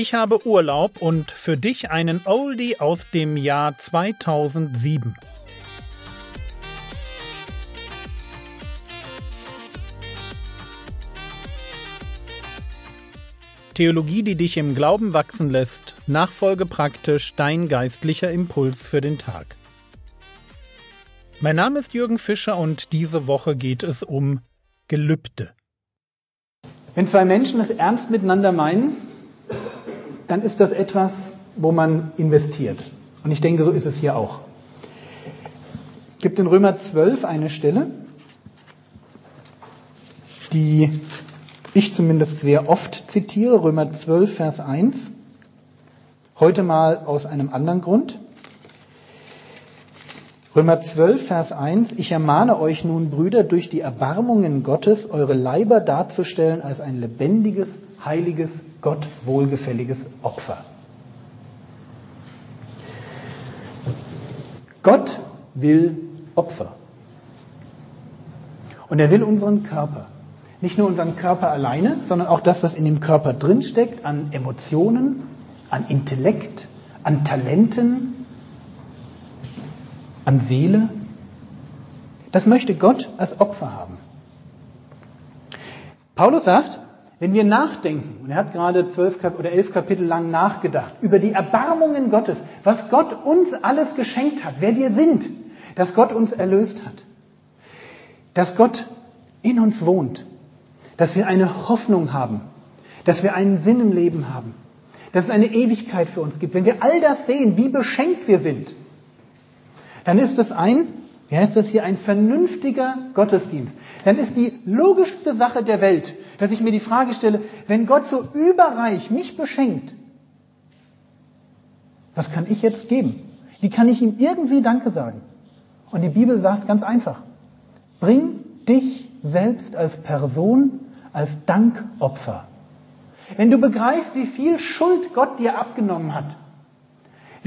[0.00, 5.16] Ich habe Urlaub und für dich einen Oldie aus dem Jahr 2007.
[13.74, 19.56] Theologie, die dich im Glauben wachsen lässt, nachfolge praktisch dein geistlicher Impuls für den Tag.
[21.40, 24.42] Mein Name ist Jürgen Fischer und diese Woche geht es um
[24.86, 25.54] Gelübde.
[26.94, 29.07] Wenn zwei Menschen es ernst miteinander meinen,
[30.28, 31.12] dann ist das etwas,
[31.56, 32.84] wo man investiert.
[33.24, 34.40] Und ich denke, so ist es hier auch.
[36.16, 37.90] Es gibt in Römer 12 eine Stelle,
[40.52, 41.00] die
[41.74, 45.12] ich zumindest sehr oft zitiere, Römer 12, Vers 1.
[46.38, 48.18] Heute mal aus einem anderen Grund.
[50.54, 51.92] Römer 12, Vers 1.
[51.96, 57.68] Ich ermahne euch nun, Brüder, durch die Erbarmungen Gottes eure Leiber darzustellen als ein lebendiges,
[58.04, 60.64] heiliges, Gott wohlgefälliges Opfer.
[64.82, 65.20] Gott
[65.54, 65.96] will
[66.34, 66.74] Opfer.
[68.88, 70.06] Und er will unseren Körper.
[70.60, 75.22] Nicht nur unseren Körper alleine, sondern auch das, was in dem Körper drinsteckt, an Emotionen,
[75.70, 76.68] an Intellekt,
[77.02, 78.26] an Talenten,
[80.24, 80.88] an Seele.
[82.32, 83.98] Das möchte Gott als Opfer haben.
[86.14, 86.80] Paulus sagt,
[87.20, 91.32] wenn wir nachdenken, und er hat gerade zwölf oder elf Kapitel lang nachgedacht, über die
[91.32, 95.28] Erbarmungen Gottes, was Gott uns alles geschenkt hat, wer wir sind,
[95.74, 97.04] dass Gott uns erlöst hat,
[98.34, 98.86] dass Gott
[99.42, 100.24] in uns wohnt,
[100.96, 102.42] dass wir eine Hoffnung haben,
[103.04, 104.54] dass wir einen Sinn im Leben haben,
[105.12, 106.54] dass es eine Ewigkeit für uns gibt.
[106.54, 108.72] Wenn wir all das sehen, wie beschenkt wir sind,
[110.04, 110.88] dann ist es ein
[111.28, 113.76] wie heißt das hier, ein vernünftiger Gottesdienst,
[114.08, 118.06] dann ist die logischste Sache der Welt, dass ich mir die Frage stelle, wenn Gott
[118.06, 119.94] so überreich mich beschenkt,
[122.14, 123.20] was kann ich jetzt geben?
[123.60, 125.20] Wie kann ich ihm irgendwie Danke sagen?
[125.90, 127.20] Und die Bibel sagt ganz einfach,
[128.00, 130.80] bring dich selbst als Person,
[131.12, 132.48] als Dankopfer.
[133.36, 136.34] Wenn du begreifst, wie viel Schuld Gott dir abgenommen hat,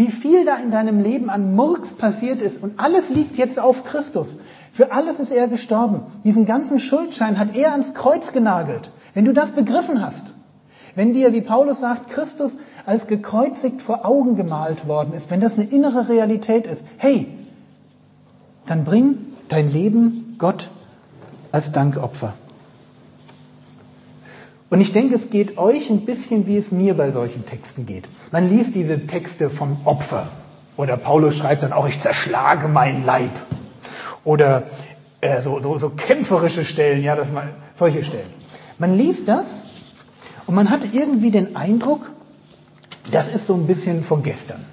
[0.01, 3.84] wie viel da in deinem Leben an Murks passiert ist und alles liegt jetzt auf
[3.84, 4.35] Christus.
[4.73, 6.01] Für alles ist er gestorben.
[6.23, 8.90] Diesen ganzen Schuldschein hat er ans Kreuz genagelt.
[9.13, 10.25] Wenn du das begriffen hast,
[10.95, 15.53] wenn dir, wie Paulus sagt, Christus als gekreuzigt vor Augen gemalt worden ist, wenn das
[15.53, 17.28] eine innere Realität ist, hey,
[18.66, 19.19] dann bring
[19.50, 20.72] dein Leben Gott
[21.51, 22.34] als Dankopfer.
[24.71, 28.07] Und ich denke, es geht euch ein bisschen, wie es mir bei solchen Texten geht.
[28.31, 30.29] Man liest diese Texte vom Opfer.
[30.77, 33.31] Oder Paulus schreibt dann auch, ich zerschlage meinen Leib.
[34.23, 34.63] Oder
[35.19, 38.29] äh, so, so, so kämpferische Stellen, ja, dass man, solche Stellen.
[38.79, 39.45] Man liest das
[40.47, 42.09] und man hat irgendwie den Eindruck,
[43.11, 44.63] das ist so ein bisschen von gestern.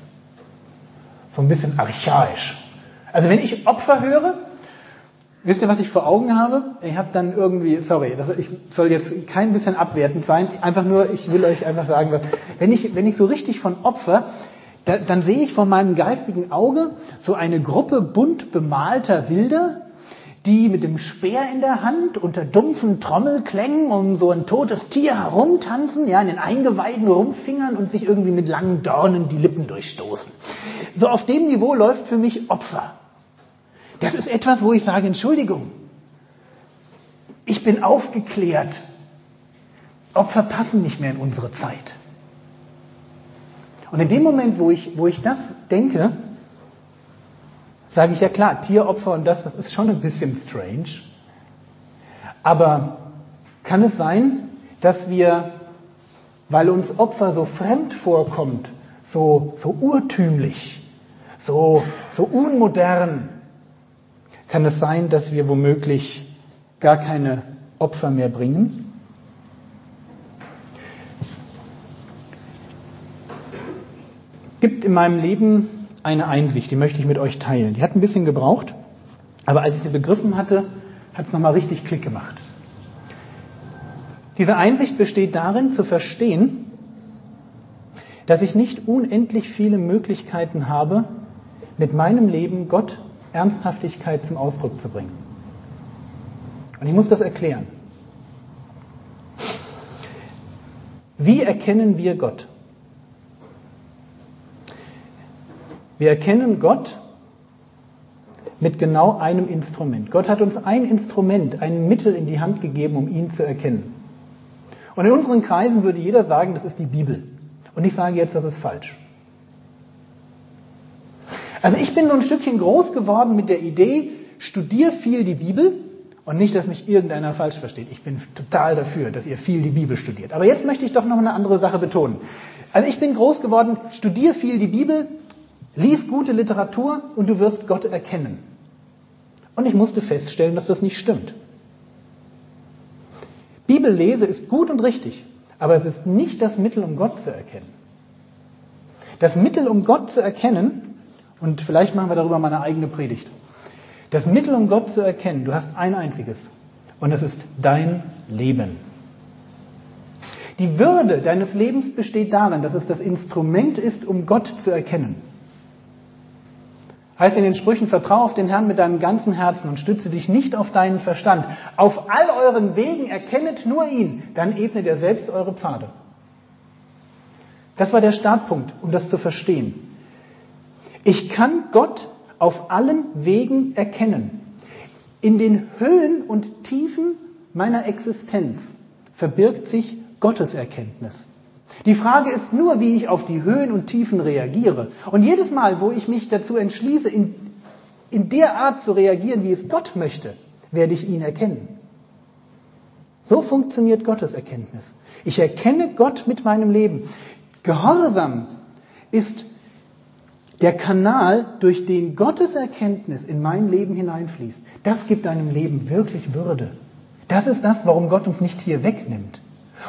[1.33, 2.57] So ein bisschen archaisch.
[3.13, 4.48] Also wenn ich Opfer höre,
[5.45, 6.63] Wisst ihr, was ich vor Augen habe?
[6.83, 11.13] Ich habe dann irgendwie, sorry, das, ich soll jetzt kein bisschen abwertend sein, einfach nur,
[11.13, 12.21] ich will euch einfach sagen,
[12.59, 14.27] wenn ich, wenn ich so richtig von Opfer,
[14.85, 16.91] da, dann sehe ich vor meinem geistigen Auge
[17.21, 19.83] so eine Gruppe bunt bemalter Wilder,
[20.45, 25.23] die mit dem Speer in der Hand unter dumpfen Trommelklängen um so ein totes Tier
[25.23, 30.33] herumtanzen, ja, in den Eingeweiden rumfingern und sich irgendwie mit langen Dornen die Lippen durchstoßen.
[30.97, 32.98] So auf dem Niveau läuft für mich Opfer.
[34.01, 35.73] Das ist etwas, wo ich sage, Entschuldigung,
[37.45, 38.75] ich bin aufgeklärt.
[40.15, 41.95] Opfer passen nicht mehr in unsere Zeit.
[43.91, 45.39] Und in dem Moment, wo ich, wo ich das
[45.71, 46.13] denke,
[47.91, 50.89] sage ich ja klar, Tieropfer und das, das ist schon ein bisschen strange.
[52.43, 52.99] Aber
[53.63, 54.51] kann es sein,
[54.81, 55.53] dass wir,
[56.49, 58.69] weil uns Opfer so fremd vorkommt,
[59.05, 60.83] so, so urtümlich,
[61.39, 61.83] so,
[62.13, 63.31] so unmodern,
[64.49, 66.27] kann es sein, dass wir womöglich
[66.81, 67.43] gar keine
[67.79, 68.93] Opfer mehr bringen?
[74.61, 75.69] Gibt in meinem Leben
[76.03, 77.75] eine Einsicht, die möchte ich mit euch teilen.
[77.75, 78.75] Die hat ein bisschen gebraucht,
[79.47, 80.65] aber als ich sie begriffen hatte,
[81.15, 82.37] hat es nochmal richtig Klick gemacht.
[84.39, 86.67] Diese Einsicht besteht darin, zu verstehen,
[88.27, 91.05] dass ich nicht unendlich viele Möglichkeiten habe,
[91.77, 92.99] mit meinem Leben Gott
[93.33, 95.13] Ernsthaftigkeit zum Ausdruck zu bringen.
[96.81, 97.67] Und ich muss das erklären.
[101.19, 102.47] Wie erkennen wir Gott?
[105.99, 106.97] Wir erkennen Gott
[108.61, 110.11] mit genau einem Instrument.
[110.11, 113.95] Gott hat uns ein Instrument, ein Mittel in die Hand gegeben, um ihn zu erkennen.
[114.95, 117.25] Und in unseren Kreisen würde jeder sagen, das ist die Bibel.
[117.75, 118.97] Und ich sage jetzt, das ist falsch.
[121.63, 125.73] Also ich bin so ein Stückchen groß geworden mit der Idee, studier viel die Bibel
[126.25, 127.89] und nicht, dass mich irgendeiner falsch versteht.
[127.91, 130.33] Ich bin total dafür, dass ihr viel die Bibel studiert.
[130.33, 132.19] Aber jetzt möchte ich doch noch eine andere Sache betonen.
[132.73, 135.09] Also ich bin groß geworden, studier viel die Bibel,
[135.75, 138.41] lies gute Literatur und du wirst Gott erkennen.
[139.57, 141.35] Und ich musste feststellen, dass das nicht stimmt.
[143.67, 145.25] Bibellese ist gut und richtig,
[145.59, 147.69] aber es ist nicht das Mittel, um Gott zu erkennen.
[149.19, 150.88] Das Mittel, um Gott zu erkennen,
[151.41, 153.31] und vielleicht machen wir darüber mal eine eigene Predigt.
[154.11, 156.51] Das Mittel, um Gott zu erkennen, du hast ein einziges,
[157.01, 158.79] und es ist dein Leben.
[160.59, 165.23] Die Würde deines Lebens besteht darin, dass es das Instrument ist, um Gott zu erkennen.
[167.19, 170.29] Heißt in den Sprüchen, vertraue auf den Herrn mit deinem ganzen Herzen und stütze dich
[170.29, 171.47] nicht auf deinen Verstand.
[171.77, 175.89] Auf all euren Wegen erkennet nur ihn, dann ebnet er selbst eure Pfade.
[177.77, 179.88] Das war der Startpunkt, um das zu verstehen.
[181.05, 182.09] Ich kann Gott
[182.39, 184.41] auf allen Wegen erkennen.
[185.21, 187.17] In den Höhen und Tiefen
[187.53, 188.61] meiner Existenz
[189.15, 191.27] verbirgt sich Gotteserkenntnis.
[191.85, 194.89] Die Frage ist nur, wie ich auf die Höhen und Tiefen reagiere.
[195.11, 197.35] Und jedes Mal, wo ich mich dazu entschließe, in,
[198.11, 200.35] in der Art zu reagieren, wie es Gott möchte,
[200.71, 201.69] werde ich ihn erkennen.
[203.25, 204.85] So funktioniert Gottes Erkenntnis.
[205.25, 207.09] Ich erkenne Gott mit meinem Leben.
[207.63, 208.47] Gehorsam
[209.11, 209.45] ist
[210.61, 214.61] der Kanal, durch den Gottes Erkenntnis in mein Leben hineinfließt.
[214.83, 216.71] Das gibt deinem Leben wirklich Würde.
[217.29, 219.41] Das ist das, warum Gott uns nicht hier wegnimmt.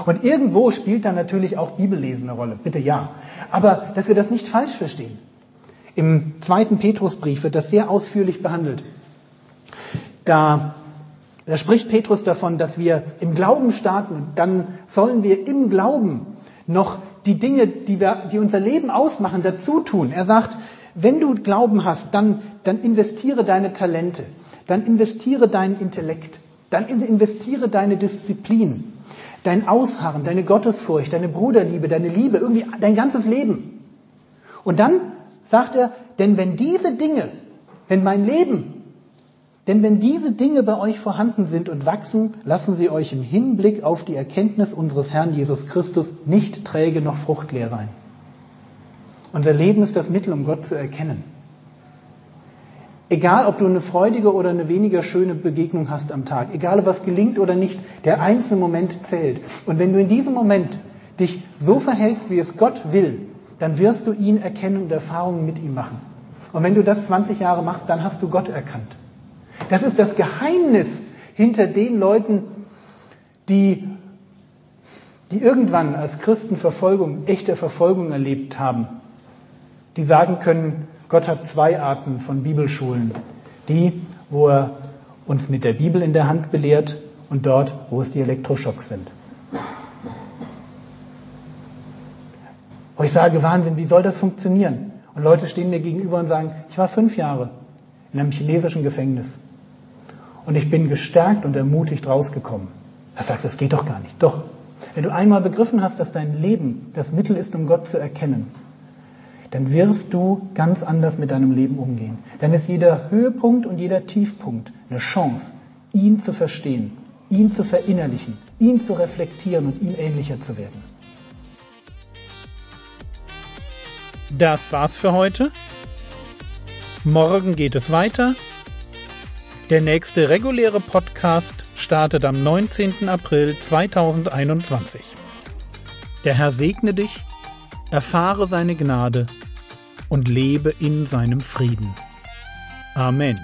[0.06, 3.12] Und irgendwo spielt dann natürlich auch Bibellesen eine Rolle, bitte ja.
[3.50, 5.18] Aber dass wir das nicht falsch verstehen.
[5.96, 8.84] Im zweiten Petrusbrief wird das sehr ausführlich behandelt.
[10.26, 10.76] Da,
[11.46, 14.28] da spricht Petrus davon, dass wir im Glauben starten.
[14.36, 16.28] Dann sollen wir im Glauben
[16.68, 20.12] noch die Dinge, die, wir, die unser Leben ausmachen, dazu tun.
[20.12, 20.58] Er sagt,
[20.96, 24.26] wenn du Glauben hast, dann, dann investiere deine Talente,
[24.68, 26.40] dann investiere deinen Intellekt,
[26.70, 28.94] dann investiere deine Disziplin,
[29.44, 33.82] dein Ausharren, deine Gottesfurcht, deine Bruderliebe, deine Liebe, irgendwie dein ganzes Leben.
[34.64, 35.02] Und dann
[35.46, 37.30] sagt er, denn wenn diese Dinge,
[37.88, 38.79] wenn mein Leben,
[39.68, 43.84] denn wenn diese Dinge bei euch vorhanden sind und wachsen, lassen sie euch im Hinblick
[43.84, 47.90] auf die Erkenntnis unseres Herrn Jesus Christus nicht träge noch fruchtleer sein.
[49.32, 51.24] Unser Leben ist das Mittel, um Gott zu erkennen.
[53.10, 57.04] Egal, ob du eine freudige oder eine weniger schöne Begegnung hast am Tag, egal, was
[57.04, 59.42] gelingt oder nicht, der einzelne Moment zählt.
[59.66, 60.80] Und wenn du in diesem Moment
[61.20, 63.22] dich so verhältst, wie es Gott will,
[63.58, 66.00] dann wirst du ihn erkennen und Erfahrungen mit ihm machen.
[66.54, 68.96] Und wenn du das 20 Jahre machst, dann hast du Gott erkannt.
[69.70, 70.88] Das ist das Geheimnis
[71.36, 72.44] hinter den Leuten,
[73.48, 73.88] die,
[75.32, 78.88] die irgendwann als Christen Verfolgung, echte Verfolgung erlebt haben.
[79.96, 83.14] Die sagen können, Gott hat zwei Arten von Bibelschulen.
[83.68, 84.78] Die, wo er
[85.26, 86.98] uns mit der Bibel in der Hand belehrt
[87.30, 89.12] und dort, wo es die Elektroschocks sind.
[92.98, 94.92] Wo ich sage, Wahnsinn, wie soll das funktionieren?
[95.16, 97.52] Und Leute stehen mir gegenüber und sagen, ich war fünf Jahre
[98.12, 99.28] in einem chinesischen Gefängnis.
[100.46, 102.68] Und ich bin gestärkt und ermutigt rausgekommen.
[103.16, 104.22] Da sagst du, das geht doch gar nicht.
[104.22, 104.44] Doch.
[104.96, 108.48] Wenn du einmal begriffen hast, dass dein Leben das Mittel ist, um Gott zu erkennen,
[109.52, 112.20] dann wirst du ganz anders mit deinem Leben umgehen.
[112.40, 115.54] Dann ist jeder Höhepunkt und jeder Tiefpunkt eine Chance,
[115.92, 116.92] ihn zu verstehen,
[117.30, 120.82] ihn zu verinnerlichen, ihn zu reflektieren und ihm ähnlicher zu werden.
[124.38, 125.52] Das war's für heute.
[127.04, 128.36] Morgen geht es weiter.
[129.70, 133.08] Der nächste reguläre Podcast startet am 19.
[133.08, 135.00] April 2021.
[136.26, 137.24] Der Herr segne dich
[137.92, 139.28] erfahre seine Gnade
[140.10, 141.94] und lebe in seinem Frieden.
[142.96, 143.40] Amen.